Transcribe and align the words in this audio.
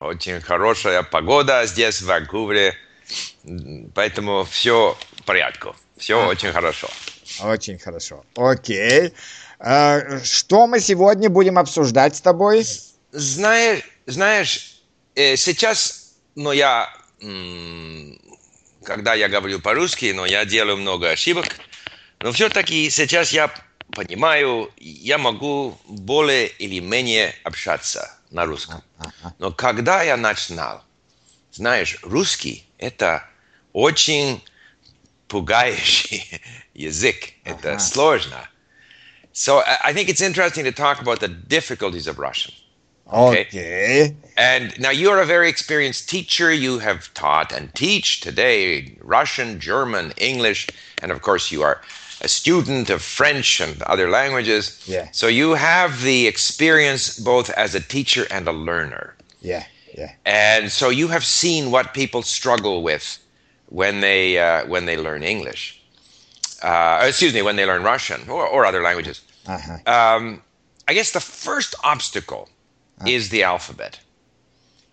Очень 0.00 0.40
хорошая 0.40 1.02
погода 1.02 1.66
здесь, 1.66 2.00
в 2.00 2.06
Ванкувере. 2.06 2.74
Поэтому 3.94 4.44
все 4.44 4.96
в 5.18 5.22
порядке. 5.24 5.74
Все 5.98 6.18
а. 6.18 6.26
очень 6.26 6.52
хорошо. 6.52 6.88
Очень 7.42 7.78
хорошо. 7.78 8.24
Окей. 8.34 9.12
А, 9.58 10.00
что 10.24 10.66
мы 10.66 10.80
сегодня 10.80 11.28
будем 11.28 11.58
обсуждать 11.58 12.16
с 12.16 12.22
тобой? 12.22 12.64
Знаешь, 13.12 13.82
знаешь 14.06 14.80
э, 15.16 15.36
сейчас, 15.36 16.14
но 16.34 16.54
я, 16.54 16.88
когда 18.82 19.12
я 19.12 19.28
говорю 19.28 19.60
по-русски, 19.60 20.12
но 20.16 20.24
я 20.24 20.46
делаю 20.46 20.78
много 20.78 21.10
ошибок, 21.10 21.58
но 22.20 22.32
все-таки 22.32 22.88
сейчас 22.88 23.32
я 23.32 23.52
понимаю, 23.91 24.71
я 24.77 25.17
могу 25.17 25.77
более 25.87 26.47
или 26.47 26.79
менее 26.79 27.33
общаться 27.43 28.17
на 28.31 28.45
русском. 28.45 28.83
Но 29.39 29.51
когда 29.51 30.03
я 30.03 30.17
начинал, 30.17 30.83
знаешь, 31.51 31.97
русский – 32.01 32.77
это 32.77 33.27
очень 33.73 34.43
пугающий 35.27 36.41
язык. 36.73 37.33
Это 37.43 37.79
сложно. 37.79 38.47
So 39.33 39.61
I 39.83 39.91
think 39.93 40.07
it's 40.07 40.21
interesting 40.21 40.63
to 40.63 40.71
talk 40.71 41.01
about 41.01 41.19
the 41.19 41.27
difficulties 41.27 42.07
of 42.07 42.19
Russian. 42.19 42.53
Okay. 43.11 43.41
okay. 43.41 44.15
And 44.37 44.79
now 44.79 44.89
you're 44.89 45.19
a 45.19 45.25
very 45.25 45.49
experienced 45.49 46.09
teacher. 46.09 46.51
You 46.51 46.79
have 46.79 47.13
taught 47.13 47.51
and 47.51 47.73
teach 47.75 48.21
today 48.21 48.97
Russian, 49.01 49.59
German, 49.59 50.13
English, 50.17 50.67
and 51.01 51.11
of 51.11 51.21
course 51.21 51.51
you 51.51 51.61
are 51.61 51.81
a 52.20 52.28
student 52.28 52.90
of 52.90 53.02
French 53.02 53.60
and 53.60 53.82
other 53.82 54.10
languages. 54.10 54.82
Yeah. 54.86 55.08
So 55.12 55.26
you 55.26 55.54
have 55.54 56.02
the 56.02 56.26
experience 56.26 57.18
both 57.18 57.50
as 57.50 57.74
a 57.74 57.80
teacher 57.80 58.26
and 58.30 58.46
a 58.46 58.52
learner. 58.52 59.14
Yeah. 59.40 59.64
Yeah. 59.96 60.12
And 60.24 60.70
so 60.70 60.90
you 60.90 61.08
have 61.08 61.24
seen 61.24 61.70
what 61.70 61.94
people 61.94 62.22
struggle 62.22 62.82
with 62.82 63.18
when 63.66 64.00
they 64.00 64.38
uh, 64.38 64.66
when 64.66 64.84
they 64.86 64.96
learn 64.96 65.22
English. 65.22 65.80
Uh, 66.62 67.04
excuse 67.08 67.32
me, 67.32 67.42
when 67.42 67.56
they 67.56 67.64
learn 67.64 67.82
Russian 67.82 68.28
or, 68.28 68.46
or 68.46 68.66
other 68.66 68.82
languages. 68.82 69.22
Uh-huh. 69.46 69.78
Um, 69.86 70.42
I 70.86 70.92
guess 70.94 71.12
the 71.12 71.20
first 71.20 71.74
obstacle 71.82 72.48
uh-huh. 72.98 73.08
is 73.08 73.30
the 73.30 73.42
alphabet. 73.42 73.98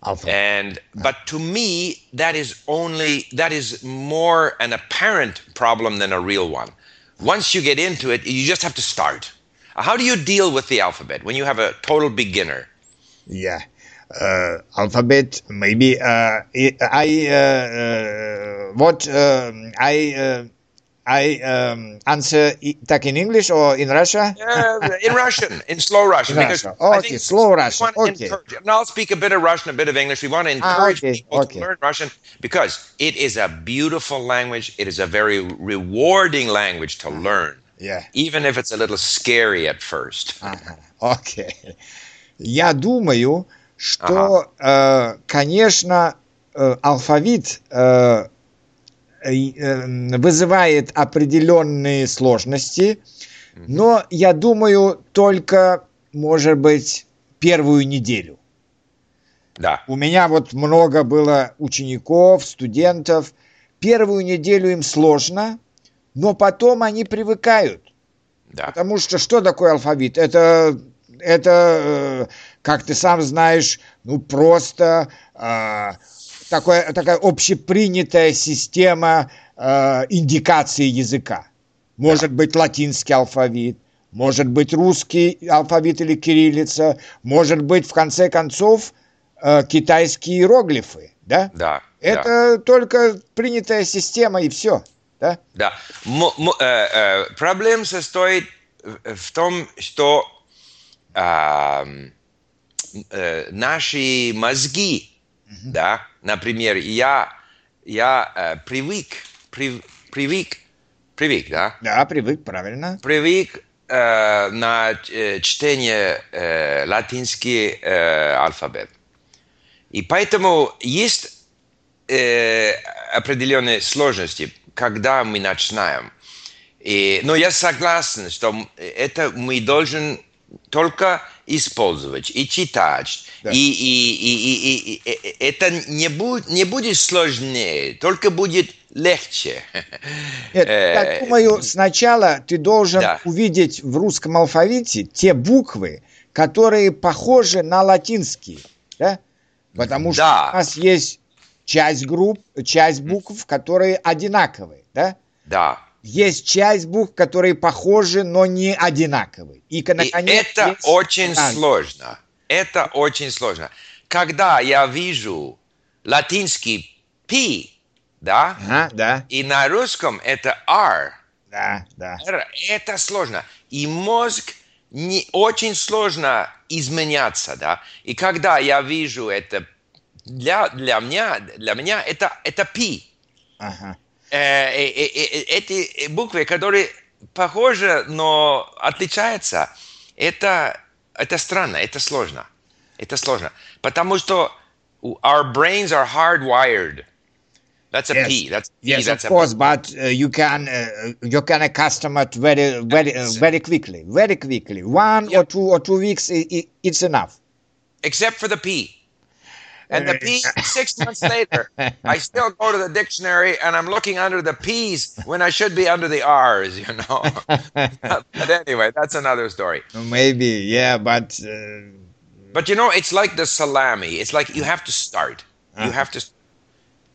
Alphabet. 0.04 0.34
And 0.34 0.78
uh-huh. 0.78 1.02
but 1.02 1.26
to 1.26 1.38
me, 1.38 2.02
that 2.14 2.34
is 2.34 2.62
only 2.66 3.26
that 3.32 3.52
is 3.52 3.84
more 3.84 4.54
an 4.60 4.72
apparent 4.72 5.42
problem 5.54 5.98
than 5.98 6.12
a 6.12 6.20
real 6.20 6.48
one 6.48 6.70
once 7.20 7.54
you 7.54 7.62
get 7.62 7.78
into 7.78 8.10
it, 8.10 8.26
you 8.26 8.46
just 8.46 8.62
have 8.62 8.74
to 8.74 8.82
start. 8.82 9.32
How 9.74 9.96
do 9.96 10.04
you 10.04 10.16
deal 10.16 10.52
with 10.52 10.68
the 10.68 10.80
alphabet 10.80 11.22
when 11.24 11.36
you 11.36 11.44
have 11.44 11.58
a 11.58 11.72
total 11.82 12.10
beginner? 12.10 12.68
Yeah. 13.26 13.60
Uh, 14.20 14.58
alphabet 14.76 15.42
maybe 15.50 16.00
uh, 16.00 16.40
I 16.54 17.26
uh, 17.28 17.34
uh 17.34 18.72
what 18.72 19.06
uh, 19.06 19.52
I 19.78 20.14
uh, 20.16 20.44
I 21.07 21.41
um, 21.41 21.99
answer 22.07 22.53
так 22.87 23.05
in 23.05 23.17
English 23.17 23.49
or 23.51 23.75
in 23.75 23.89
Russia? 23.89 24.33
Uh, 24.39 24.89
in 25.03 25.13
Russian, 25.13 25.61
in 25.67 25.79
slow 25.79 26.07
Russian. 26.07 26.37
In 26.37 26.43
because 26.43 26.63
Russia. 26.63 26.79
Okay, 26.79 27.17
slow 27.17 27.53
Russian. 27.53 27.91
Okay. 27.97 28.29
And 28.29 28.69
I'll 28.69 28.85
speak 28.85 29.11
a 29.11 29.17
bit 29.17 29.33
of 29.33 29.41
Russian, 29.41 29.71
a 29.71 29.73
bit 29.73 29.89
of 29.89 29.97
English. 29.97 30.23
We 30.23 30.29
want 30.29 30.47
to 30.47 30.53
ah, 30.53 30.63
encourage 30.63 31.03
ah, 31.03 31.07
okay. 31.07 31.13
people 31.19 31.39
okay. 31.39 31.59
to 31.59 31.65
learn 31.65 31.77
Russian 31.81 32.09
because 32.39 32.89
it 32.99 33.17
is 33.17 33.35
a 33.35 33.49
beautiful 33.49 34.23
language. 34.23 34.73
It 34.77 34.87
is 34.87 34.99
a 34.99 35.05
very 35.05 35.41
rewarding 35.41 36.47
language 36.47 36.99
to 36.99 37.09
learn. 37.09 37.59
Yeah. 37.79 38.05
Even 38.13 38.45
if 38.45 38.57
it's 38.57 38.71
a 38.71 38.77
little 38.77 38.97
scary 38.97 39.67
at 39.67 39.81
first. 39.81 40.39
Ага. 40.41 40.79
Окей. 41.01 41.51
Okay. 41.51 41.75
Я 42.39 42.71
думаю, 42.73 43.45
что, 43.75 44.47
ага. 44.59 45.17
э, 45.17 45.17
конечно, 45.27 46.15
э, 46.55 46.77
алфавит 46.81 47.61
э, 47.69 47.73
Э, 47.75 48.27
вызывает 49.24 50.90
определенные 50.94 52.06
сложности, 52.06 53.00
но 53.66 54.04
я 54.10 54.32
думаю 54.32 55.02
только, 55.12 55.84
может 56.12 56.58
быть, 56.58 57.06
первую 57.38 57.86
неделю. 57.86 58.38
Да. 59.56 59.82
У 59.88 59.96
меня 59.96 60.28
вот 60.28 60.52
много 60.52 61.02
было 61.02 61.54
учеников, 61.58 62.44
студентов. 62.44 63.34
Первую 63.80 64.24
неделю 64.24 64.70
им 64.70 64.82
сложно, 64.82 65.58
но 66.14 66.34
потом 66.34 66.82
они 66.82 67.04
привыкают. 67.04 67.92
Да. 68.52 68.66
Потому 68.66 68.98
что 68.98 69.18
что 69.18 69.40
такое 69.40 69.72
алфавит? 69.72 70.16
Это, 70.16 70.78
это 71.18 71.80
э, 71.82 72.26
как 72.62 72.84
ты 72.84 72.94
сам 72.94 73.20
знаешь, 73.20 73.80
ну 74.04 74.20
просто 74.20 75.08
э, 75.34 75.90
такое, 76.48 76.92
такая 76.92 77.16
общепринятая 77.16 78.32
система 78.32 79.30
э, 79.56 80.06
индикации 80.08 80.84
языка. 80.84 81.46
Может 81.96 82.32
быть 82.32 82.54
латинский 82.54 83.14
алфавит, 83.14 83.78
может 84.12 84.46
быть 84.48 84.72
русский 84.72 85.38
алфавит 85.48 86.00
или 86.00 86.14
кириллица, 86.14 86.98
может 87.22 87.62
быть 87.62 87.86
в 87.86 87.92
конце 87.92 88.30
концов 88.30 88.92
э, 89.42 89.64
китайские 89.64 90.38
иероглифы, 90.38 91.12
да? 91.22 91.50
Да. 91.54 91.82
Это 92.00 92.56
да. 92.56 92.58
только 92.58 93.20
принятая 93.34 93.84
система 93.84 94.42
и 94.42 94.48
все, 94.48 94.84
да? 95.20 95.38
Да. 95.54 95.74
М- 96.06 96.50
э, 96.60 96.64
э, 96.64 97.24
проблема 97.36 97.84
состоит 97.84 98.44
в 98.82 99.32
том, 99.32 99.68
что 99.76 100.24
э, 101.14 101.84
наши 103.50 104.32
мозги. 104.34 105.17
Да, 105.64 106.06
например, 106.22 106.76
я, 106.76 107.32
я 107.84 108.32
э, 108.34 108.56
привык, 108.66 109.06
при, 109.50 109.80
привык, 110.10 110.58
привык, 111.16 111.48
да? 111.48 111.76
Да, 111.80 112.04
привык, 112.04 112.44
правильно. 112.44 112.98
Привык 113.02 113.64
э, 113.88 114.50
на 114.50 114.92
э, 115.10 115.40
чтение 115.40 116.22
э, 116.32 116.84
латинский 116.86 117.78
э, 117.80 118.34
алфавит. 118.34 118.90
И 119.90 120.02
поэтому 120.02 120.74
есть 120.80 121.46
э, 122.08 122.72
определенные 123.14 123.80
сложности, 123.80 124.52
когда 124.74 125.24
мы 125.24 125.40
начинаем. 125.40 126.12
И, 126.80 127.20
но 127.24 127.34
я 127.34 127.50
согласен, 127.50 128.30
что 128.30 128.54
это 128.76 129.30
мы 129.34 129.60
должны 129.60 130.20
только 130.70 131.22
использовать 131.46 132.30
и 132.30 132.48
читать. 132.48 133.24
Да. 133.42 133.50
И, 133.50 133.56
и, 133.56 134.14
и, 134.14 134.34
и, 134.34 134.94
и, 134.94 135.12
и 135.12 135.36
это 135.38 135.70
не, 135.88 136.08
будет, 136.08 136.48
не 136.48 136.64
будет 136.64 136.96
сложнее, 136.96 137.94
только 137.94 138.30
будет 138.30 138.74
легче. 138.92 139.62
Нет, 140.54 140.66
я 140.66 141.04
э, 141.04 141.20
думаю, 141.20 141.62
сначала 141.62 142.40
ты 142.46 142.58
должен 142.58 143.00
да. 143.00 143.20
увидеть 143.24 143.82
в 143.82 143.96
русском 143.96 144.36
алфавите 144.36 145.04
те 145.04 145.34
буквы, 145.34 146.02
которые 146.32 146.92
похожи 146.92 147.62
на 147.62 147.82
латинские. 147.82 148.58
Да? 148.98 149.18
Потому 149.74 150.12
что 150.12 150.22
да. 150.22 150.50
у 150.52 150.56
нас 150.56 150.76
есть 150.76 151.20
часть 151.64 152.06
групп, 152.06 152.40
часть 152.64 153.02
букв, 153.02 153.46
которые 153.46 153.96
одинаковые. 153.96 154.82
Да? 154.94 155.16
Да 155.44 155.87
есть 156.02 156.46
часть 156.46 156.86
букв, 156.86 157.14
которые 157.14 157.54
похожи, 157.54 158.22
но 158.24 158.46
не 158.46 158.74
одинаковые. 158.74 159.62
И, 159.68 159.82
наконец, 159.86 160.46
И 160.46 160.50
это 160.50 160.68
есть... 160.68 160.80
очень 160.84 161.32
а. 161.32 161.52
сложно. 161.52 162.18
Это 162.48 162.86
очень 162.94 163.30
сложно. 163.30 163.70
Когда 164.08 164.60
я 164.60 164.86
вижу 164.86 165.58
латинский 166.04 167.02
P, 167.26 167.70
да? 168.20 168.56
Ага, 168.60 168.90
да. 168.92 169.26
И 169.28 169.42
на 169.42 169.68
русском 169.68 170.20
это 170.24 170.58
R. 170.66 171.12
Да, 171.50 171.86
да. 171.96 172.16
Это 172.68 172.96
сложно. 172.98 173.44
И 173.70 173.86
мозг 173.86 174.54
не 174.90 175.28
очень 175.32 175.74
сложно 175.74 176.50
изменяться, 176.68 177.56
да. 177.56 177.82
И 178.04 178.14
когда 178.14 178.58
я 178.58 178.80
вижу 178.80 179.28
это, 179.28 179.66
для, 180.24 180.68
для 180.70 181.00
меня, 181.00 181.40
для 181.40 181.74
меня 181.74 182.02
это, 182.02 182.38
это 182.44 182.64
P. 182.64 183.02
Ага. 183.58 183.96
Э, 184.33 184.71
э, 184.71 185.05
э, 185.05 185.41
эти 185.43 186.07
буквы, 186.07 186.43
которые 186.43 186.89
похожи, 187.35 188.03
но 188.07 188.73
отличаются, 188.79 189.69
это, 190.15 190.79
это 191.13 191.37
странно, 191.37 191.77
это 191.77 191.99
сложно. 191.99 192.47
Это 192.97 193.15
сложно. 193.15 193.51
Потому 193.81 194.17
что 194.17 194.51
our 195.21 195.53
brains 195.53 195.91
are 195.91 196.07
hardwired. 196.07 197.05
That's 197.91 198.09
a 198.09 198.15
yes. 198.15 198.27
P. 198.27 198.49
That's 198.49 198.69
P. 198.69 198.75
yes, 198.81 199.05
That's 199.05 199.23
of 199.23 199.29
course, 199.29 199.53
P. 199.53 199.59
but 199.59 199.93
uh, 199.99 200.05
you 200.07 200.29
can 200.29 200.67
uh, 200.67 201.13
you 201.21 201.43
can 201.43 201.61
accustom 201.61 202.17
it 202.17 202.33
very 202.33 202.83
very 202.83 203.15
uh, 203.15 203.29
very 203.37 203.59
quickly, 203.59 204.03
very 204.07 204.35
quickly. 204.35 204.81
One 204.81 205.29
yep. 205.29 205.41
or 205.41 205.45
two 205.45 205.59
or 205.59 205.79
two 205.79 205.99
weeks, 205.99 206.31
it, 206.31 206.69
it's 206.81 207.03
enough. 207.03 207.37
Except 208.01 208.37
for 208.37 208.47
the 208.47 208.57
P. 208.57 208.96
And 209.90 210.06
the 210.08 210.14
P, 210.14 210.52
six 210.60 210.98
months 210.98 211.24
later, 211.24 211.70
I 212.06 212.18
still 212.18 212.50
go 212.50 212.72
to 212.72 212.78
the 212.78 212.88
dictionary 212.88 213.58
and 213.58 213.76
I'm 213.76 213.86
looking 213.86 214.18
under 214.18 214.42
the 214.42 214.54
P's 214.54 215.12
when 215.24 215.42
I 215.42 215.50
should 215.50 215.74
be 215.74 215.88
under 215.88 216.08
the 216.08 216.22
R's, 216.22 216.78
you 216.78 216.92
know. 216.94 217.22
but 218.34 218.50
anyway, 218.50 218.90
that's 218.94 219.14
another 219.14 219.48
story. 219.48 219.82
Maybe, 219.94 220.46
yeah, 220.46 220.98
but 220.98 221.40
uh, 221.44 221.80
But 222.52 222.68
you 222.68 222.74
know, 222.74 222.90
it's 222.90 223.12
like 223.12 223.36
the 223.36 223.46
salami. 223.46 224.14
It's 224.16 224.32
like 224.32 224.54
you 224.54 224.64
have 224.64 224.84
to 224.84 224.92
start. 224.92 225.44
You 225.76 225.90
Uh-huh. 225.90 225.92
have 225.92 226.10
to, 226.12 226.24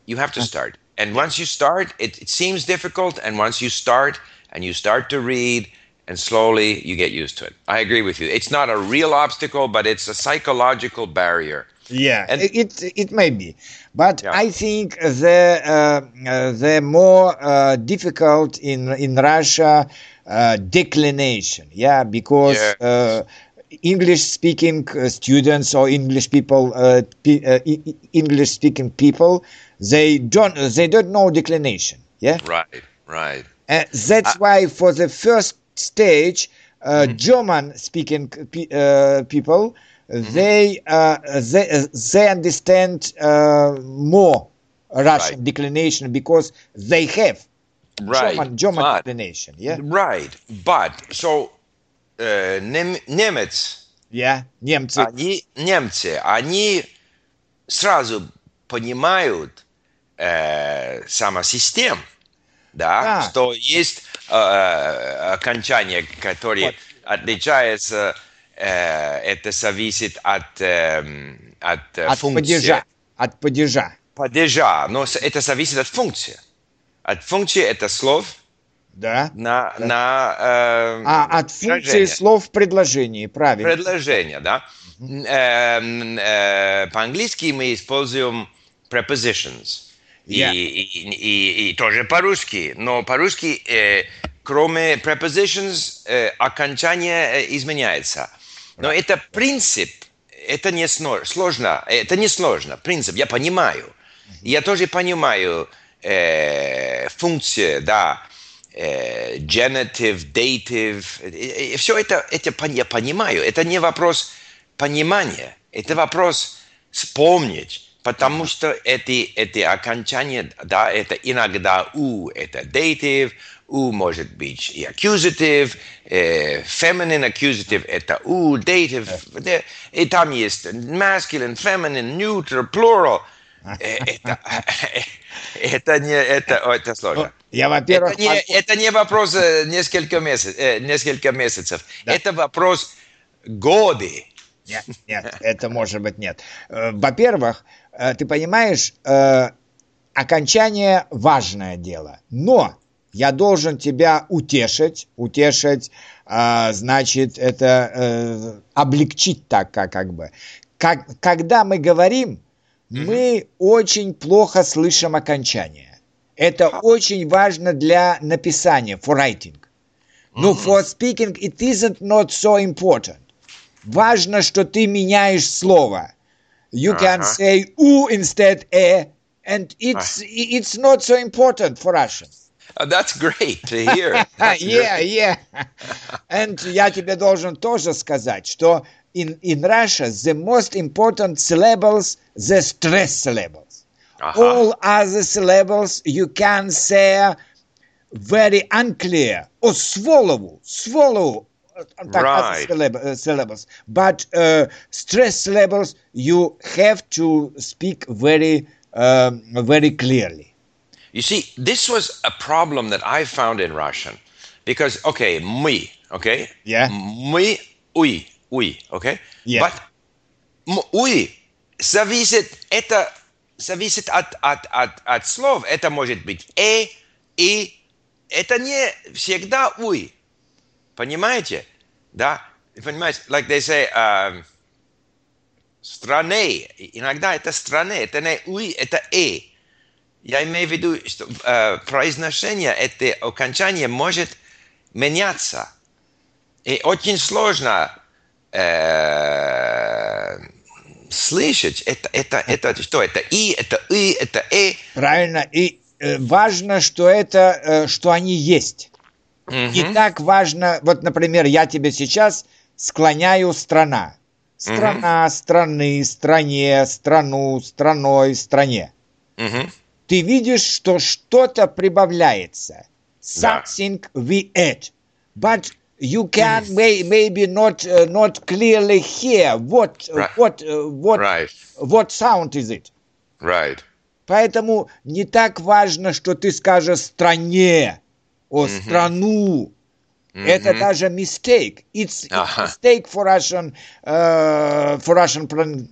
you 0.05 0.17
have 0.17 0.31
to 0.33 0.41
start. 0.41 0.77
And 0.97 1.15
once 1.15 1.37
you 1.39 1.45
start, 1.45 1.93
it, 1.99 2.21
it 2.21 2.29
seems 2.29 2.65
difficult. 2.65 3.19
And 3.23 3.37
once 3.37 3.61
you 3.61 3.69
start, 3.69 4.19
and 4.51 4.63
you 4.63 4.73
start 4.73 5.09
to 5.09 5.19
read, 5.19 5.67
and 6.07 6.19
slowly 6.19 6.85
you 6.87 6.95
get 6.95 7.11
used 7.11 7.37
to 7.39 7.45
it. 7.45 7.55
I 7.67 7.79
agree 7.79 8.01
with 8.01 8.19
you. 8.19 8.27
It's 8.27 8.51
not 8.51 8.69
a 8.69 8.77
real 8.77 9.13
obstacle, 9.13 9.67
but 9.67 9.85
it's 9.87 10.07
a 10.07 10.13
psychological 10.13 11.07
barrier. 11.07 11.65
Yeah, 11.93 12.25
And- 12.29 12.41
it 12.41 12.81
it 12.95 13.11
may 13.11 13.29
be, 13.29 13.55
but 13.95 14.23
Yeah. 14.23 14.31
I 14.33 14.49
think 14.51 14.97
the 14.99 15.61
uh, 15.63 16.01
uh, 16.29 16.51
the 16.53 16.81
more 16.81 17.35
uh, 17.39 17.75
difficult 17.77 18.57
in 18.59 18.89
in 18.97 19.15
Russia 19.15 19.87
uh, 20.27 20.57
declination. 20.57 21.67
Yeah, 21.71 22.03
because 22.03 22.57
Yes. 22.57 22.81
uh, 22.81 23.21
English 23.81 24.21
speaking 24.23 24.87
uh, 24.89 25.09
students 25.09 25.73
or 25.75 25.89
English 25.89 26.29
people, 26.29 26.71
uh, 26.75 27.01
pe- 27.23 27.43
uh, 27.43 27.59
English 28.13 28.51
speaking 28.51 28.89
people, 28.91 29.43
they 29.91 30.17
don't 30.17 30.55
they 30.75 30.87
don't 30.87 31.09
know 31.11 31.29
declination. 31.29 31.99
Yeah, 32.19 32.37
Right, 32.45 32.83
right. 33.07 33.45
uh, 33.69 33.83
that's 34.07 34.33
why 34.39 34.67
for 34.67 34.93
the 34.93 35.09
first 35.09 35.55
stage, 35.75 36.49
uh, 36.81 37.05
Mm-hmm. 37.05 37.15
German 37.17 37.77
speaking 37.77 38.27
pe- 38.29 38.67
uh, 38.71 39.23
people. 39.23 39.75
They 40.07 40.81
uh, 40.87 41.17
they 41.51 41.69
uh, 41.69 41.87
they 42.13 42.27
understand 42.29 43.13
uh, 43.19 43.75
more 43.83 44.47
Russian 44.91 45.37
Right. 45.39 45.43
declination 45.43 46.11
because 46.11 46.51
they 46.75 47.05
have 47.07 47.45
Right. 48.01 48.35
German 48.35 48.57
German 48.57 48.83
But- 48.83 49.05
declination. 49.05 49.55
Yeah, 49.57 49.77
Right. 49.81 50.29
But 50.65 50.93
so 51.11 51.51
э, 52.17 52.59
нем- 52.61 52.97
немец, 53.07 53.87
yeah, 54.11 54.43
немцы. 54.61 54.97
они, 54.99 55.45
немцы, 55.55 56.19
они 56.23 56.85
сразу 57.67 58.27
понимают 58.67 59.63
э, 60.17 61.03
сама 61.07 61.43
систему, 61.43 62.01
да, 62.73 63.01
Да. 63.03 63.29
что 63.29 63.53
есть 63.53 64.03
э, 64.29 64.35
окончание, 65.33 66.03
которое 66.19 66.67
Вот. 66.67 66.75
отличается, 67.03 68.15
э, 68.15 68.19
это 68.55 69.51
зависит 69.51 70.17
от, 70.23 70.59
эм, 70.61 71.55
от, 71.59 71.97
э, 71.97 72.05
от 72.05 72.19
функции. 72.19 72.53
падежа, 72.55 72.83
от 73.17 73.39
падежа. 73.39 73.95
Падежа, 74.15 74.87
но 74.89 75.05
это 75.21 75.41
зависит 75.41 75.77
от 75.79 75.87
функции. 75.87 76.39
От 77.03 77.23
функции 77.23 77.63
это 77.63 77.89
слов 77.89 78.25
Да. 78.93 79.31
на, 79.33 79.73
на 79.79 80.35
э, 80.39 81.03
А 81.05 81.25
от 81.39 81.49
функции 81.51 81.67
предложение. 81.67 82.07
слов 82.07 82.45
в 82.45 82.51
предложении, 82.51 83.25
правильно. 83.27 83.75
Предложение, 83.75 84.39
да. 84.39 84.63
Эм, 84.99 86.17
э, 86.19 86.87
по-английски 86.93 87.51
мы 87.51 87.73
используем 87.73 88.47
prepositions. 88.89 89.89
И- 90.27 90.39
Yeah. 90.39 90.53
И, 90.53 90.81
и- 91.01 91.69
и 91.71 91.73
тоже 91.73 92.03
по-русски. 92.05 92.73
Но 92.77 93.03
по-русски, 93.03 93.61
э, 93.67 94.03
кроме 94.43 94.93
prepositions, 94.95 96.03
э, 96.05 96.29
окончание 96.37 97.41
э, 97.41 97.45
изменяется. 97.57 98.29
Но 98.77 98.91
это 98.91 99.21
принцип, 99.31 99.89
это 100.47 100.71
не 100.71 100.87
сложно, 100.87 101.83
это 101.87 102.15
не 102.15 102.27
сложно. 102.27 102.77
Принцип, 102.77 103.15
я 103.15 103.25
понимаю. 103.25 103.93
Я 104.41 104.61
тоже 104.61 104.87
понимаю 104.87 105.69
э, 106.01 107.07
функции, 107.09 107.79
да, 107.79 108.25
э, 108.73 109.37
genitive, 109.37 110.31
dative, 110.31 111.77
все 111.77 111.97
это, 111.97 112.25
это 112.31 112.53
я 112.67 112.85
понимаю. 112.85 113.43
Это 113.43 113.63
не 113.63 113.79
вопрос 113.79 114.33
понимания, 114.77 115.55
это 115.71 115.95
вопрос 115.95 116.59
вспомнить, 116.91 117.89
потому 118.03 118.45
что 118.45 118.75
эти, 118.83 119.31
эти 119.35 119.59
окончания, 119.59 120.51
да, 120.63 120.91
это 120.91 121.15
иногда 121.15 121.89
у, 121.93 122.29
это 122.29 122.61
dative, 122.61 123.31
у 123.73 123.91
может 123.91 124.29
быть 124.37 124.69
и 124.69 124.85
accusative, 124.85 125.75
э, 126.05 126.61
feminine 126.61 127.25
accusative 127.25 127.83
это 127.87 128.21
у, 128.23 128.55
dative, 128.57 129.09
да, 129.39 129.63
и 129.91 130.05
там 130.05 130.29
есть 130.29 130.67
masculine, 130.67 131.55
feminine, 131.55 132.15
neutral, 132.15 132.69
plural. 132.71 133.21
Э, 133.79 133.97
Это, 134.05 134.39
это 135.55 135.99
не, 135.99 136.13
это, 136.13 136.55
это 136.55 136.93
сложно. 136.93 137.31
Я, 137.51 137.69
во-первых, 137.69 138.11
Это 138.11 138.21
не, 138.21 138.41
это 138.41 138.75
не 138.75 138.91
вопрос 138.91 139.33
э, 139.33 139.63
несколько, 139.65 140.19
месяц, 140.19 140.53
э, 140.55 140.79
несколько 140.79 141.31
месяцев. 141.31 141.83
Да. 142.05 142.13
Это 142.13 142.31
вопрос 142.31 142.93
годы. 143.47 144.27
Нет, 144.67 144.85
нет, 145.07 145.35
это 145.41 145.69
может 145.69 146.01
быть 146.01 146.19
нет. 146.19 146.41
Э, 146.69 146.91
Во-первых, 146.91 147.65
э, 147.93 148.13
ты 148.13 148.27
понимаешь, 148.27 148.93
э, 149.03 149.49
окончание 150.13 151.07
важное 151.09 151.75
дело, 151.75 152.19
но 152.29 152.77
я 153.13 153.31
должен 153.31 153.77
тебя 153.77 154.25
утешить, 154.27 155.07
утешить, 155.15 155.91
э, 156.25 156.73
значит, 156.73 157.37
это 157.37 157.91
э, 157.93 158.59
облегчить 158.73 159.47
так, 159.47 159.71
как, 159.71 159.91
как 159.91 160.13
бы. 160.13 160.31
Как, 160.77 161.05
когда 161.21 161.63
мы 161.63 161.77
говорим, 161.77 162.41
мы 162.89 163.47
очень 163.57 164.13
плохо 164.13 164.63
слышим 164.63 165.15
окончание. 165.15 165.99
Это 166.35 166.69
очень 166.69 167.27
важно 167.27 167.73
для 167.73 168.17
написания, 168.21 168.97
for 168.97 169.15
writing. 169.15 169.55
Но 170.35 170.53
for 170.53 170.83
speaking 170.83 171.35
it 171.39 171.61
isn't 171.61 172.01
not 172.01 172.31
so 172.31 172.57
important. 172.57 173.19
Важно, 173.83 174.41
что 174.41 174.65
ты 174.65 174.87
меняешь 174.87 175.47
слово. 175.47 176.13
You 176.71 176.97
can 176.99 177.21
say 177.21 177.73
u 177.77 178.07
instead 178.09 178.65
e, 178.71 179.05
and 179.45 179.75
it's 179.79 180.21
it's 180.23 180.75
not 180.75 181.03
so 181.03 181.15
important 181.15 181.77
for 181.77 181.93
Russian. 181.93 182.29
Uh, 182.76 182.84
that's 182.86 183.16
great 183.16 183.62
to 183.66 183.76
hear. 183.94 184.24
That's 184.38 184.62
yeah, 184.62 184.96
great. 184.96 185.10
yeah. 185.10 185.36
And 186.28 186.60
я 186.64 186.90
тебе 186.90 187.16
должен 187.16 187.56
тоже 187.56 187.92
сказать, 187.94 188.46
что 188.46 188.84
in, 189.14 189.38
in 189.42 189.62
Russia 189.62 190.08
the 190.10 190.34
most 190.34 190.76
important 190.76 191.38
syllables 191.40 192.18
the 192.36 192.60
stress 192.62 193.14
syllables. 193.14 193.84
Ага. 194.20 194.38
All 194.38 194.74
other 194.82 195.22
syllables 195.22 196.02
you 196.04 196.26
can 196.28 196.70
say 196.70 197.34
very 198.12 198.62
unclear 198.70 199.48
or 199.60 199.74
swallow, 199.74 200.58
swallow. 200.62 201.46
uh, 201.76 201.84
так, 202.12 202.22
Right. 202.22 202.70
other 202.70 202.74
syllab- 202.74 202.96
uh, 202.96 203.14
syllables, 203.14 203.66
but 203.86 204.26
uh, 204.34 204.66
stress 204.90 205.40
syllables 205.40 205.94
you 206.12 206.56
have 206.76 207.08
to 207.10 207.52
speak 207.56 208.04
very, 208.08 208.66
um, 208.94 209.42
very 209.64 209.90
clearly. 209.92 210.51
You 211.13 211.21
see, 211.21 211.53
this 211.57 211.87
was 211.87 212.19
a 212.23 212.31
problem 212.31 212.89
that 212.89 213.05
I 213.05 213.23
found 213.23 213.61
in 213.61 213.71
Russian. 213.71 214.17
Because, 214.65 214.99
okay, 215.05 215.39
мы, 215.39 215.89
okay? 216.11 216.49
Yeah. 216.65 216.89
Мы, 216.89 217.59
уй, 217.95 218.27
уй, 218.51 218.79
okay? 218.91 219.19
Yeah. 219.45 219.61
But 219.61 219.73
м- 220.67 220.83
уй 220.91 221.37
зависит, 221.77 222.65
это 222.71 223.13
зависит 223.57 224.09
от, 224.09 224.33
от, 224.41 224.65
от, 224.71 225.01
от 225.05 225.27
слов. 225.27 225.63
Это 225.69 225.89
может 225.89 226.25
быть 226.25 226.47
э, 226.55 226.87
и. 227.37 227.79
Это 228.29 228.57
не 228.57 228.91
всегда 229.13 229.69
уй. 229.77 230.11
Понимаете? 230.95 231.63
Да? 232.13 232.41
Понимаете? 232.83 233.21
Like 233.27 233.47
they 233.47 233.59
say, 233.59 233.87
um, 233.93 234.43
стране. 235.81 236.65
Иногда 236.93 237.35
это 237.35 237.51
стране. 237.51 238.01
Это 238.03 238.21
не 238.21 238.41
уй, 238.47 238.71
это 238.71 239.03
э. 239.11 239.52
Я 240.23 240.43
имею 240.43 240.67
в 240.67 240.71
виду, 240.71 240.97
что 241.05 241.27
э, 241.43 241.77
произношение, 241.85 242.71
это 242.73 243.13
окончание 243.25 243.89
может 243.89 244.37
меняться. 244.93 245.69
И 246.63 246.79
очень 246.83 247.17
сложно 247.17 247.91
э, 248.53 250.37
слышать. 251.09 251.81
Это, 251.81 252.09
это, 252.13 252.37
это 252.47 252.81
что? 252.81 253.03
Это 253.03 253.19
и, 253.19 253.51
это 253.51 253.81
и, 253.89 254.11
это 254.11 254.45
э. 254.49 254.75
Правильно. 254.93 255.45
И 255.51 255.81
э, 255.99 256.17
важно, 256.19 256.79
что 256.79 257.09
это, 257.09 257.59
э, 257.61 257.87
что 257.87 258.11
они 258.11 258.33
есть. 258.33 258.91
Не 259.49 259.93
так 259.93 260.21
важно, 260.21 260.79
вот, 260.83 261.03
например, 261.03 261.45
я 261.45 261.65
тебе 261.65 261.91
сейчас 261.91 262.45
склоняю 262.77 263.51
страна. 263.51 264.15
Страна, 264.55 265.29
страны, 265.29 266.05
стране, 266.05 266.85
страну, 266.85 267.59
страной, 267.59 268.35
стране. 268.35 268.93
Мгм. 269.35 269.69
Ты 270.13 270.21
видишь, 270.21 270.61
что 270.61 270.99
что-то 270.99 271.65
прибавляется. 271.65 272.85
Да. 273.41 273.63
Something 273.65 274.05
we 274.13 274.51
add. 274.53 274.91
But 275.35 275.71
you 275.99 276.27
can 276.27 276.63
may, 276.75 277.01
maybe 277.01 277.47
not 277.47 277.83
uh, 277.87 278.05
not 278.05 278.45
clearly 278.45 278.99
hear 278.99 279.57
what 279.57 280.07
uh, 280.11 280.17
Right. 280.17 280.37
what 280.37 280.61
uh, 280.61 280.87
what 280.87 281.19
Right, 281.19 281.49
what 281.79 282.11
sound 282.11 282.55
is 282.55 282.69
it. 282.69 282.91
right. 283.41 283.83
Поэтому 284.27 284.87
не 285.03 285.23
так 285.23 285.59
важно, 285.59 286.13
что 286.13 286.35
ты 286.35 286.51
скажешь 286.51 286.99
стране, 286.99 287.99
о 288.51 288.67
страну. 288.67 289.71
Это 290.35 290.77
даже 290.77 291.07
mistake. 291.09 291.85
It's, 291.91 292.25
it's 292.25 292.27
Ага. 292.29 292.65
mistake 292.67 293.07
for 293.07 293.25
Russian, 293.25 293.73
э, 294.03 294.99
for 294.99 295.15
Russian 295.15 295.47
pron- 295.47 295.87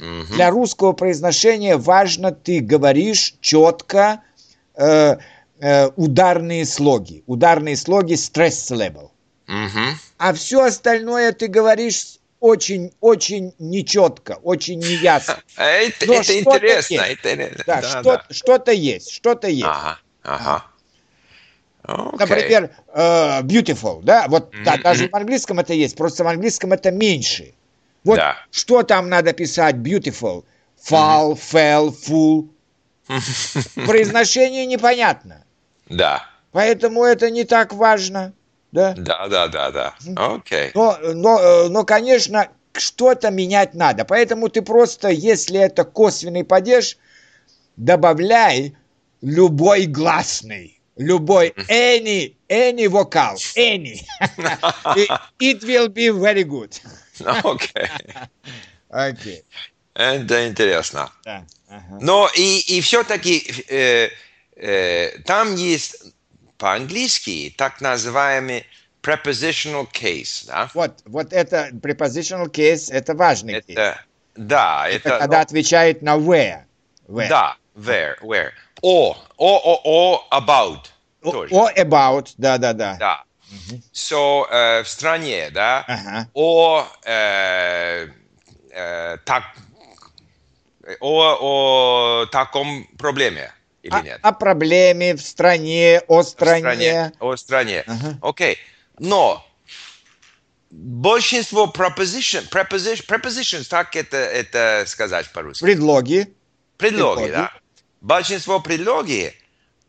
pronunciation. 0.00 0.34
Для 0.34 0.50
русского 0.50 0.92
произношения 0.92 1.76
важно, 1.76 2.32
ты 2.32 2.60
говоришь 2.60 3.34
четко 3.40 4.22
э, 4.74 5.16
э, 5.60 5.88
ударные 5.96 6.64
слоги. 6.64 7.22
Ударные 7.26 7.76
слоги 7.76 8.14
stress 8.14 8.70
level. 8.70 9.10
Мгм. 9.46 9.98
А 10.18 10.32
все 10.32 10.64
остальное 10.64 11.32
ты 11.32 11.48
говоришь 11.48 12.18
очень-очень 12.40 13.52
нечетко, 13.58 14.38
очень 14.42 14.78
неясно. 14.78 15.38
Это, 15.56 16.06
Но 16.06 16.14
это 16.14 16.38
интересно. 16.38 16.94
это- 17.02 17.64
Да, 17.66 17.80
да, 17.82 17.82
что, 17.82 18.02
да. 18.02 18.24
что-то 18.30 18.72
есть, 18.72 19.10
что-то 19.10 19.48
есть. 19.48 19.64
Ага, 19.64 19.98
ага. 20.22 20.64
Окей. 21.82 22.18
Например, 22.18 22.70
э, 22.94 23.42
beautiful, 23.42 24.00
да, 24.02 24.26
вот 24.28 24.52
да, 24.64 24.74
Мгм, 24.74 24.82
даже 24.82 25.08
в 25.08 25.14
английском 25.14 25.58
это 25.58 25.74
есть, 25.74 25.96
просто 25.96 26.24
в 26.24 26.28
английском 26.28 26.72
это 26.72 26.90
меньше. 26.90 27.52
Вот 28.04 28.16
Да. 28.16 28.36
что 28.50 28.82
там 28.82 29.08
надо 29.08 29.32
писать 29.32 29.76
beautiful? 29.76 30.44
Fall, 30.82 31.34
fell, 31.34 31.94
full. 31.94 32.48
Произношение 33.86 34.66
непонятно, 34.66 35.44
Да, 35.88 36.24
поэтому 36.52 37.04
это 37.04 37.28
не 37.30 37.44
так 37.44 37.72
важно, 37.72 38.32
да. 38.72 38.94
да, 38.96 39.26
да, 39.28 39.48
да, 39.48 39.70
да. 39.70 39.94
Окей. 40.16 40.70
Но, 40.74 40.96
но, 41.02 41.38
э, 41.40 41.68
но, 41.68 41.84
конечно, 41.84 42.48
что-то 42.72 43.30
менять 43.30 43.74
надо. 43.74 44.04
Поэтому 44.04 44.48
ты 44.48 44.62
просто, 44.62 45.08
если 45.08 45.58
это 45.58 45.84
косвенный 45.84 46.44
падеж, 46.44 46.96
добавляй 47.76 48.76
любой 49.20 49.86
гласный. 49.86 50.80
Любой 50.96 51.54
any, 51.68 52.36
any 52.48 52.86
вокал, 52.88 53.36
any. 53.56 54.00
It 55.40 55.62
will 55.62 55.88
be 55.88 56.10
very 56.10 56.44
good. 56.44 56.78
Окей. 57.44 57.88
Окей. 58.88 59.44
Это 59.94 60.48
интересно. 60.48 61.10
Да. 61.24 61.44
ага. 61.68 61.98
Но 62.00 62.30
и, 62.34 62.60
и 62.60 62.80
все-таки 62.80 63.44
э, 63.68 64.10
э, 64.56 65.18
там 65.24 65.54
есть 65.54 66.14
по-английски 66.58 67.54
так 67.56 67.80
называемый 67.80 68.66
prepositional 69.02 69.88
case, 69.90 70.46
да? 70.46 70.70
Вот, 70.74 71.00
вот 71.06 71.32
это 71.32 71.70
prepositional 71.72 72.50
case, 72.50 72.92
это 72.92 73.14
важный 73.14 73.60
кейс. 73.62 73.78
Это, 73.78 74.00
да, 74.36 74.88
Это 74.88 75.08
это, 75.08 75.18
когда 75.18 75.40
отвечает 75.40 76.02
на 76.02 76.16
where. 76.16 76.64
where. 77.08 77.28
да, 77.28 77.56
where, 77.76 78.18
where. 78.20 78.50
О, 78.82 79.16
о, 79.36 79.56
о, 79.58 79.80
о, 79.84 80.26
about. 80.30 80.86
О, 81.22 81.32
тоже. 81.32 81.54
о 81.54 81.70
about, 81.72 82.34
да-да-да. 82.36 82.96
Да. 82.98 83.24
So, 83.92 84.46
э, 84.50 84.82
в 84.82 84.88
стране, 84.88 85.50
да, 85.50 85.84
Ага. 85.88 86.28
о, 86.34 86.86
э, 87.04 88.08
э, 88.70 89.16
так, 89.24 89.42
о, 91.00 91.36
о 91.40 92.26
таком 92.26 92.84
проблеме 92.98 93.52
или 93.82 93.92
О, 93.94 94.00
нет? 94.02 94.18
о 94.22 94.32
проблеме 94.32 95.14
в 95.14 95.20
стране, 95.20 96.00
о 96.06 96.22
В 96.22 96.24
стране. 96.24 97.12
О 97.18 97.36
стране. 97.36 97.82
Ага. 97.86 98.18
Окей. 98.22 98.58
Но 98.98 99.44
большинство 100.70 101.66
preposition, 101.66 102.48
preposition, 102.50 103.04
prepositions, 103.06 103.68
так 103.68 103.96
это, 103.96 104.16
это 104.16 104.84
сказать 104.86 105.30
по-русски. 105.32 105.64
Предлоги. 105.64 106.32
Предлоги, 106.76 107.24
предлоги. 107.24 107.30
да. 107.32 107.52
Большинство 108.00 108.60
предлоги 108.60 109.34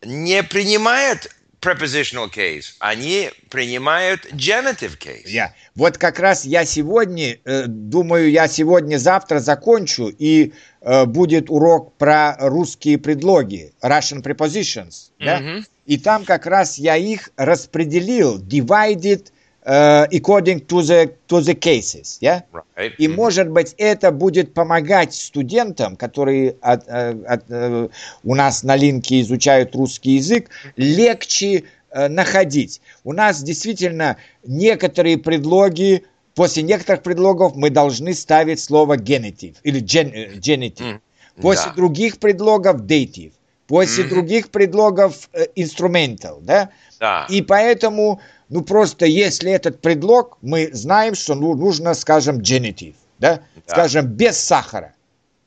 не 0.01 0.43
принимают 0.43 1.29
prepositional 1.61 2.29
case, 2.33 2.73
они 2.79 3.29
принимают 3.49 4.25
genitive 4.33 4.97
case. 4.97 5.27
Я. 5.27 5.53
Вот 5.75 5.97
как 5.97 6.19
раз 6.19 6.43
я 6.43 6.65
сегодня, 6.65 7.37
э, 7.45 7.65
думаю, 7.67 8.31
я 8.31 8.47
сегодня-завтра 8.47 9.39
закончу, 9.39 10.07
и 10.07 10.53
э, 10.81 11.05
будет 11.05 11.49
урок 11.49 11.97
про 11.97 12.35
русские 12.39 12.97
предлоги, 12.97 13.73
Russian 13.81 14.23
prepositions. 14.23 15.11
да? 15.19 15.39
Мгм. 15.39 15.65
И 15.85 15.97
там 15.97 16.25
как 16.25 16.45
раз 16.45 16.77
я 16.77 16.95
их 16.97 17.29
распределил, 17.37 18.41
divided 18.41 19.27
э, 19.63 20.05
according 20.11 20.65
to 20.65 20.81
the, 20.81 21.13
to 21.27 21.41
the 21.41 21.53
cases. 21.53 22.19
Yeah? 22.21 22.43
Right. 22.51 22.93
И, 22.97 23.07
может 23.07 23.49
быть, 23.49 23.73
это 23.77 24.11
будет 24.11 24.53
помогать 24.53 25.13
студентам, 25.13 25.95
которые 25.95 26.55
от- 26.61 26.87
э, 26.87 27.23
от, 27.27 27.43
э, 27.49 27.87
у 28.23 28.35
нас 28.35 28.63
на 28.63 28.75
линке 28.75 29.21
изучают 29.21 29.75
русский 29.75 30.11
язык, 30.11 30.49
легче 30.75 31.63
находить. 31.93 32.79
У 33.03 33.11
нас 33.11 33.43
действительно 33.43 34.15
некоторые 34.45 35.17
предлоги, 35.17 36.05
после 36.35 36.63
некоторых 36.63 37.03
предлогов 37.03 37.55
мы 37.55 37.69
должны 37.69 38.13
ставить 38.13 38.61
слово 38.61 38.95
генитив 38.95 39.57
или 39.63 39.81
э, 39.81 40.35
genitive. 40.35 40.99
После 41.41 41.71
да. 41.71 41.75
других 41.75 42.19
предлогов 42.19 42.81
dative. 42.81 43.33
После 43.71 44.03
Мгм. 44.03 44.09
других 44.15 44.51
предлогов 44.51 45.29
э, 45.31 45.45
instrumental, 45.55 46.41
да? 46.41 46.71
Да. 46.99 47.25
И 47.29 47.41
поэтому, 47.41 48.19
ну 48.49 48.63
просто 48.63 49.05
если 49.05 49.49
этот 49.49 49.79
предлог, 49.79 50.37
мы 50.41 50.69
знаем, 50.73 51.15
что 51.15 51.35
ну, 51.35 51.55
нужно, 51.55 51.93
скажем, 51.93 52.39
genitive, 52.39 52.95
да? 53.17 53.39
Да. 53.55 53.73
Скажем, 53.73 54.07
без 54.07 54.37
сахара. 54.37 54.93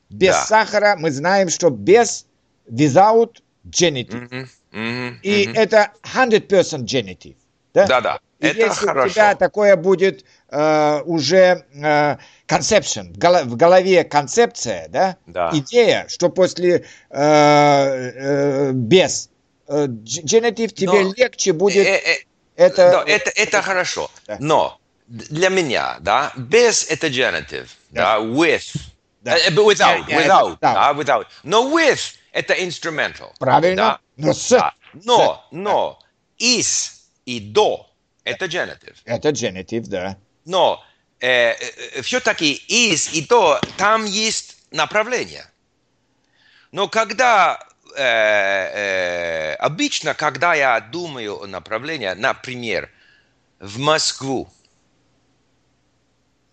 Без 0.09 0.33
Да. 0.33 0.45
сахара 0.45 0.95
мы 0.97 1.11
знаем, 1.11 1.49
что 1.49 1.69
без, 1.69 2.25
without 2.67 3.43
genitive. 3.69 4.21
Мгм. 4.23 4.49
Мгм. 4.71 5.19
И 5.21 5.47
Мгм. 5.47 5.57
это 5.57 5.91
100% 6.01 6.85
genitive. 6.85 7.35
Да? 7.75 7.85
Да-да. 7.85 8.19
И 8.45 8.49
Это 8.49 8.59
если 8.59 8.85
у 8.85 8.87
хорошо. 8.87 9.09
тебя 9.13 9.35
такое 9.35 9.75
будет 9.75 10.25
э, 10.49 11.01
уже 11.05 11.65
э, 11.73 12.17
conception, 12.47 13.13
в 13.13 13.17
голо- 13.17 13.43
в 13.43 13.55
голове 13.55 14.03
концепция, 14.03 14.87
да? 14.89 15.17
Да. 15.25 15.49
идея, 15.53 16.05
что 16.07 16.29
после 16.29 16.75
э, 16.75 16.81
э, 17.09 18.71
без 18.73 19.29
э, 19.67 19.87
тебе 20.05 21.03
Но- 21.03 21.13
легче 21.15 21.53
будет 21.53 21.85
Э, 21.87 21.95
э, 21.97 22.15
это... 22.55 22.91
да, 22.91 23.03
это, 23.07 23.31
это 23.35 23.61
хорошо. 23.61 24.09
Да. 24.27 24.37
Но 24.39 24.79
для 25.07 25.49
меня, 25.49 25.97
да, 26.01 26.31
без 26.35 26.87
это 26.89 27.07
genitive, 27.07 27.67
да, 27.91 28.17
with, 28.19 28.75
Да. 29.21 29.37
э, 29.37 29.49
э, 29.49 29.51
without, 29.51 30.05
Yeah, 30.07 30.07
yeah, 30.07 30.17
without, 30.17 30.59
without. 30.59 30.59
да, 30.61 30.93
without. 30.93 31.25
Но 31.43 31.69
with 31.71 32.15
это 32.31 32.53
instrumental. 32.53 33.31
Правильно. 33.39 33.75
Да. 33.75 33.99
Но 34.17 34.33
с 34.33 34.49
Да. 34.49 34.73
Но, 35.03 35.43
но, 35.51 35.99
is 36.39 36.91
и 37.25 37.39
до 37.39 37.87
это 38.25 38.45
genitive. 38.45 38.97
это 39.05 39.29
genitive, 39.29 39.87
да. 39.87 40.17
Но 40.45 40.83
все-таки 42.01 42.61
is 42.67 43.13
и 43.13 43.25
до, 43.25 43.59
там 43.77 44.05
есть 44.05 44.57
направление. 44.71 45.45
Но 46.71 46.89
когда 46.89 47.65
э, 47.95 48.01
э, 48.03 49.53
обычно, 49.55 50.13
когда 50.13 50.53
я 50.53 50.79
думаю 50.81 51.41
о 51.41 51.47
направлении, 51.47 52.09
например, 52.09 52.89
в 53.59 53.79
Москву, 53.79 54.49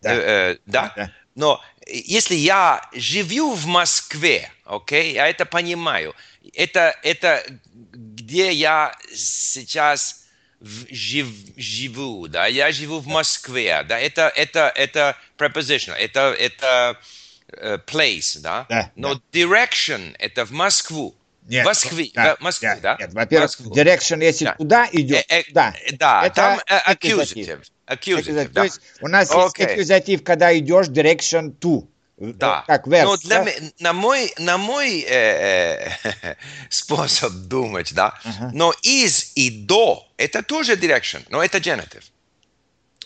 Да. 0.01 0.15
э, 0.15 0.53
э, 0.53 0.59
да? 0.67 0.93
Да. 0.97 1.13
Но 1.35 1.61
если 1.87 2.35
я 2.37 2.89
живу 2.93 3.55
в 3.55 3.67
Москве, 3.67 4.51
окей, 4.65 5.15
я 5.15 5.29
это 5.29 5.45
понимаю, 5.45 6.15
это, 6.55 6.97
это 7.03 7.43
где 7.75 8.53
я 8.53 8.97
сейчас 9.13 10.22
в- 10.63 10.87
жив- 10.95 11.53
живу, 11.57 12.29
да, 12.29 12.47
я 12.47 12.73
живу 12.73 13.01
в 13.01 13.07
Москве, 13.07 13.85
да, 13.89 13.99
это, 13.99 14.29
это, 14.35 14.73
это 14.75 15.17
prepositional, 15.37 15.95
это, 15.95 16.35
это 16.39 16.97
э, 17.53 17.79
place, 17.87 18.39
да, 18.41 18.67
Да, 18.69 18.91
но 18.97 19.15
да. 19.15 19.21
direction 19.33 20.15
это 20.19 20.45
в 20.47 20.53
Москву, 20.53 21.15
Нет, 21.49 21.65
в 21.65 21.67
Москве, 21.67 22.11
да, 22.15 22.37
в 22.37 22.41
Москве, 22.41 22.79
да, 22.81 22.97
Нет, 23.01 23.13
во-первых, 23.13 23.51
Москву. 23.51 23.75
direction, 23.75 24.23
если 24.23 24.45
Да. 24.47 24.55
туда 24.55 24.89
идет, 24.93 25.25
Э, 25.29 25.41
э, 25.41 25.45
да. 25.51 25.75
да, 25.99 26.23
Это 26.27 26.35
там 26.35 26.61
э, 26.67 26.93
accusative, 26.93 27.63
accusative, 27.87 28.23
Accusative. 28.25 28.49
да. 28.49 28.61
То 28.61 28.65
есть 28.65 28.81
у 29.01 29.09
нас 29.09 29.31
Окей. 29.31 29.65
есть 29.67 29.73
аккузатив, 29.75 30.23
когда 30.23 30.57
идешь 30.57 30.87
direction 30.87 31.53
to. 31.59 31.87
Да. 32.19 32.63
Как 32.67 32.87
verb. 32.87 33.05
Но 33.05 33.17
для 33.17 33.45
да? 33.45 33.51
на 33.81 33.93
мой, 33.93 34.33
на 34.39 34.59
мой 34.59 35.01
э, 35.01 35.91
э, 36.05 36.35
способ 36.71 37.33
думать, 37.33 37.93
да, 37.95 38.15
Ага. 38.25 38.51
но 38.55 38.73
из 38.83 39.33
и 39.35 39.51
до 39.51 40.07
это 40.17 40.43
тоже 40.43 40.75
direction, 40.75 41.25
но 41.31 41.43
это 41.43 41.59
genitive. 41.59 42.05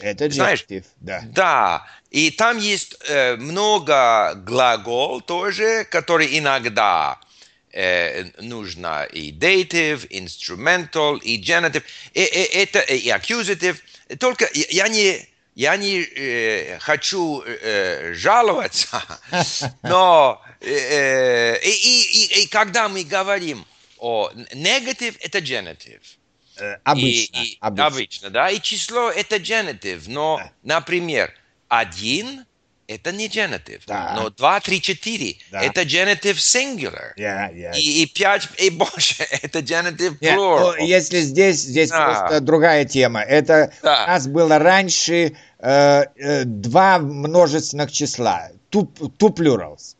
Это 0.00 0.30
знаешь, 0.30 0.66
genitive, 0.68 0.84
да. 1.00 1.22
Да, 1.26 1.86
и 2.10 2.30
там 2.30 2.58
есть 2.58 2.96
э, 3.08 3.36
много 3.36 4.34
глагол 4.34 5.22
тоже, 5.22 5.86
которые 5.90 6.38
иногда 6.38 7.18
э, 7.72 8.24
нужно 8.42 9.04
и 9.04 9.32
dative, 9.32 10.06
instrumental, 10.10 11.18
и 11.20 11.40
genitive, 11.40 11.82
и, 12.12 12.20
и- 12.22 12.24
это 12.24 12.80
и 12.80 13.08
accusative. 13.08 13.78
Только 14.18 14.46
я- 14.52 14.66
я 14.84 14.88
не 14.88 15.26
я 15.56 15.76
не 15.78 16.02
э, 16.02 16.78
хочу 16.80 17.42
э, 17.44 18.12
жаловаться, 18.14 19.02
но 19.82 20.40
э, 20.60 20.70
э, 20.70 21.60
и, 21.64 21.70
и- 21.70 22.42
и- 22.42 22.46
когда 22.46 22.88
мы 22.88 23.02
говорим 23.04 23.64
о 23.98 24.30
negative, 24.52 25.16
это 25.20 25.38
genitive. 25.38 26.02
Э, 26.58 26.76
обычно, 26.84 27.38
И, 27.38 27.44
и- 27.44 27.58
обычно. 27.60 27.86
обычно, 27.86 28.30
да. 28.30 28.50
И 28.50 28.60
число 28.60 29.10
это 29.10 29.38
генитив. 29.38 30.06
Но, 30.08 30.36
Да. 30.36 30.52
например, 30.62 31.32
один 31.68 32.44
это 32.88 33.12
не 33.12 33.28
генитив. 33.28 33.82
Да. 33.86 34.12
Но 34.16 34.30
два, 34.30 34.60
три, 34.60 34.80
четыре 34.80 35.36
Да. 35.50 35.62
это 35.62 35.84
генитив 35.84 36.38
singular. 36.38 37.12
Я- 37.16 37.50
я- 37.50 37.72
И, 37.72 38.02
и 38.02 38.06
пять 38.06 38.48
и 38.58 38.70
больше 38.70 39.24
это 39.42 39.60
генитив 39.62 40.20
Нет, 40.20 40.36
plural. 40.38 40.74
ну, 40.78 40.84
если 40.84 41.20
здесь, 41.20 41.56
здесь 41.62 41.90
Да. 41.90 42.04
просто 42.06 42.40
другая 42.40 42.84
тема. 42.84 43.22
Это 43.22 43.72
Да. 43.82 44.04
у 44.04 44.06
нас 44.08 44.26
было 44.26 44.58
раньше 44.58 45.36
э, 45.58 46.04
э, 46.16 46.44
два 46.44 46.98
множественных 46.98 47.90
числа. 47.90 48.50
Two, 48.70 48.86
two 49.18 49.30
plurals. 49.34 49.94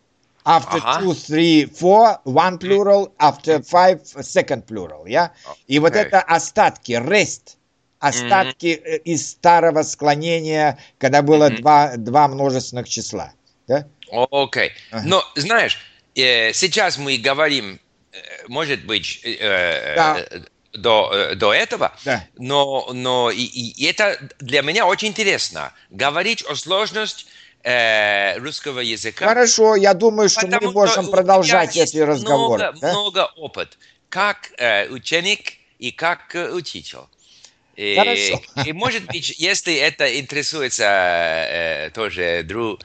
After 0.44 0.80
Ага. 0.84 1.04
two, 1.04 1.12
three, 1.14 1.64
four, 1.66 2.18
one 2.24 2.58
plural. 2.58 3.10
After 3.18 3.62
five, 3.62 4.00
second 4.20 4.64
plural. 4.66 5.08
Я? 5.08 5.32
И 5.66 5.78
вот 5.80 5.96
это 5.96 6.20
остатки, 6.20 6.92
rest. 6.92 7.56
Остатки 7.98 8.80
э, 8.84 8.98
из 8.98 9.30
старого 9.30 9.82
склонения, 9.82 10.78
когда 10.98 11.22
было 11.22 11.48
Мгм. 11.48 11.56
два, 11.56 11.96
два 11.96 12.28
множественных 12.28 12.88
числа. 12.88 13.32
Да? 13.66 13.86
Окей. 14.30 14.72
Ага. 14.90 15.02
Но, 15.06 15.24
знаешь, 15.34 15.78
э, 16.14 16.52
сейчас 16.52 16.98
мы 16.98 17.16
говорим, 17.16 17.80
э, 18.12 18.18
может 18.48 18.84
быть, 18.84 19.20
э, 19.24 19.94
Да. 19.96 20.18
э, 20.18 20.40
до, 20.74 21.10
э, 21.12 21.34
до 21.36 21.54
этого, 21.54 21.92
Да. 22.04 22.24
но, 22.36 22.90
но 22.92 23.30
и, 23.30 23.42
и 23.42 23.84
это 23.86 24.18
для 24.40 24.62
меня 24.62 24.86
очень 24.86 25.08
интересно. 25.08 25.72
Говорить 25.90 26.44
о 26.44 26.54
сложности 26.54 27.26
э, 27.64 28.38
русского 28.38 28.80
языка. 28.80 29.26
Хорошо, 29.26 29.74
я 29.74 29.94
думаю, 29.94 30.28
что 30.28 30.46
мы 30.46 30.52
Потому 30.52 30.72
можем 30.72 31.02
что 31.04 31.12
продолжать 31.12 31.76
эти 31.76 31.98
разговоры. 31.98 32.62
Много, 32.62 32.78
да? 32.80 32.90
много 32.92 33.32
опыт, 33.36 33.78
как 34.08 34.52
э, 34.58 34.88
ученик 34.90 35.54
и 35.78 35.90
как 35.90 36.34
э, 36.34 36.50
учитель. 36.52 36.98
И, 37.76 38.34
и, 38.64 38.72
может 38.72 39.04
быть, 39.06 39.38
если 39.38 39.74
это 39.74 40.18
интересуется 40.18 40.84
э, 40.84 41.90
тоже 41.90 42.42
дру- 42.48 42.80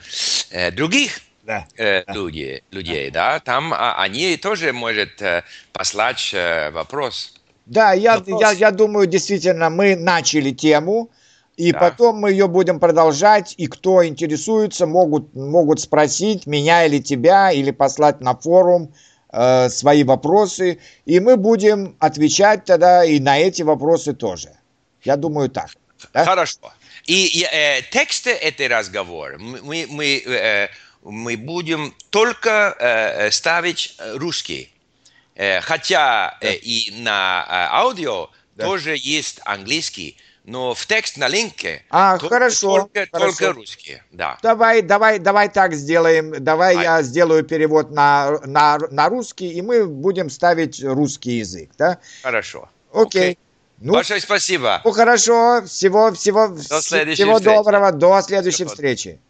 э, 0.52 0.72
других 0.72 1.22
Да. 1.44 1.66
э, 1.78 2.04
Да. 2.06 2.14
людей, 2.14 2.64
людей, 2.72 3.10
да, 3.10 3.40
там 3.40 3.74
а, 3.74 3.96
они 4.04 4.36
тоже 4.38 4.74
могут 4.74 5.22
э, 5.22 5.44
послать 5.72 6.32
э, 6.34 6.72
вопрос. 6.72 7.34
Да, 7.66 7.94
я, 7.94 8.18
Вопрос. 8.18 8.42
я, 8.42 8.52
я 8.52 8.72
думаю, 8.72 9.08
действительно, 9.08 9.70
мы 9.70 9.96
начали 9.96 10.52
тему, 10.52 11.10
и 11.56 11.72
Да. 11.72 11.80
потом 11.80 12.18
мы 12.18 12.32
ее 12.32 12.48
будем 12.48 12.80
продолжать, 12.80 13.54
и 13.58 13.68
кто 13.68 14.06
интересуется, 14.06 14.86
могут, 14.88 15.34
могут 15.36 15.80
спросить 15.80 16.46
меня 16.48 16.86
или 16.86 17.00
тебя, 17.00 17.52
или 17.52 17.72
послать 17.72 18.20
на 18.20 18.36
форум 18.36 18.94
э, 19.32 19.70
свои 19.70 20.04
вопросы, 20.04 20.80
и 21.06 21.20
мы 21.22 21.38
будем 21.38 21.96
отвечать 22.00 22.66
тогда 22.66 23.06
и 23.06 23.20
на 23.20 23.38
эти 23.40 23.62
вопросы 23.62 24.14
тоже. 24.14 24.52
Я 25.04 25.16
думаю 25.18 25.50
так. 25.50 25.70
Да? 26.14 26.26
Хорошо. 26.26 26.74
И, 27.06 27.48
э, 27.52 27.82
тексты 27.92 28.32
этого 28.32 28.78
разговора 28.78 29.38
мы, 29.40 29.86
мы, 29.90 30.24
э, 30.26 30.70
мы 31.04 31.38
будем 31.38 31.94
только 32.10 32.76
э, 32.80 33.32
ставить 33.32 33.96
русский. 34.16 34.72
Э, 35.36 35.62
хотя 35.62 36.38
э, 36.42 36.56
и 36.56 36.94
на 37.02 37.46
э, 37.48 37.76
аудио 37.76 38.30
Да. 38.56 38.66
тоже 38.66 38.96
есть 38.98 39.40
английский, 39.46 40.18
но 40.44 40.74
в 40.74 40.86
текст 40.86 41.18
на 41.18 41.28
линке 41.28 41.84
А, 41.90 42.18
только, 42.18 42.36
хорошо, 42.36 42.76
только, 42.94 43.08
хорошо. 43.12 43.38
только 43.38 43.54
русские. 43.54 44.04
Да. 44.12 44.38
Давай, 44.42 44.82
давай, 44.82 45.20
давай 45.20 45.50
так 45.50 45.74
сделаем. 45.74 46.44
Давай 46.44 46.76
Ай. 46.76 46.84
я 46.84 47.02
сделаю 47.04 47.44
перевод 47.44 47.92
на, 47.92 48.40
на, 48.46 48.78
на 48.92 49.10
русский, 49.10 49.52
и 49.54 49.62
мы 49.62 49.86
будем 49.88 50.30
ставить 50.30 50.84
русский 50.84 51.38
язык, 51.40 51.70
да? 51.78 52.00
Хорошо. 52.24 52.70
Окей. 52.92 53.38
Ну, 53.84 53.94
Большое 53.94 54.22
спасибо. 54.22 54.80
Ну 54.86 54.92
хорошо, 54.92 55.64
всего, 55.66 56.12
всего, 56.14 56.56
следующей 56.60 57.24
всего 57.24 57.38
встречи. 57.38 57.56
доброго, 57.56 57.92
до 57.92 58.22
следующей 58.22 58.56
Всего 58.58 58.70
встречи. 58.70 59.22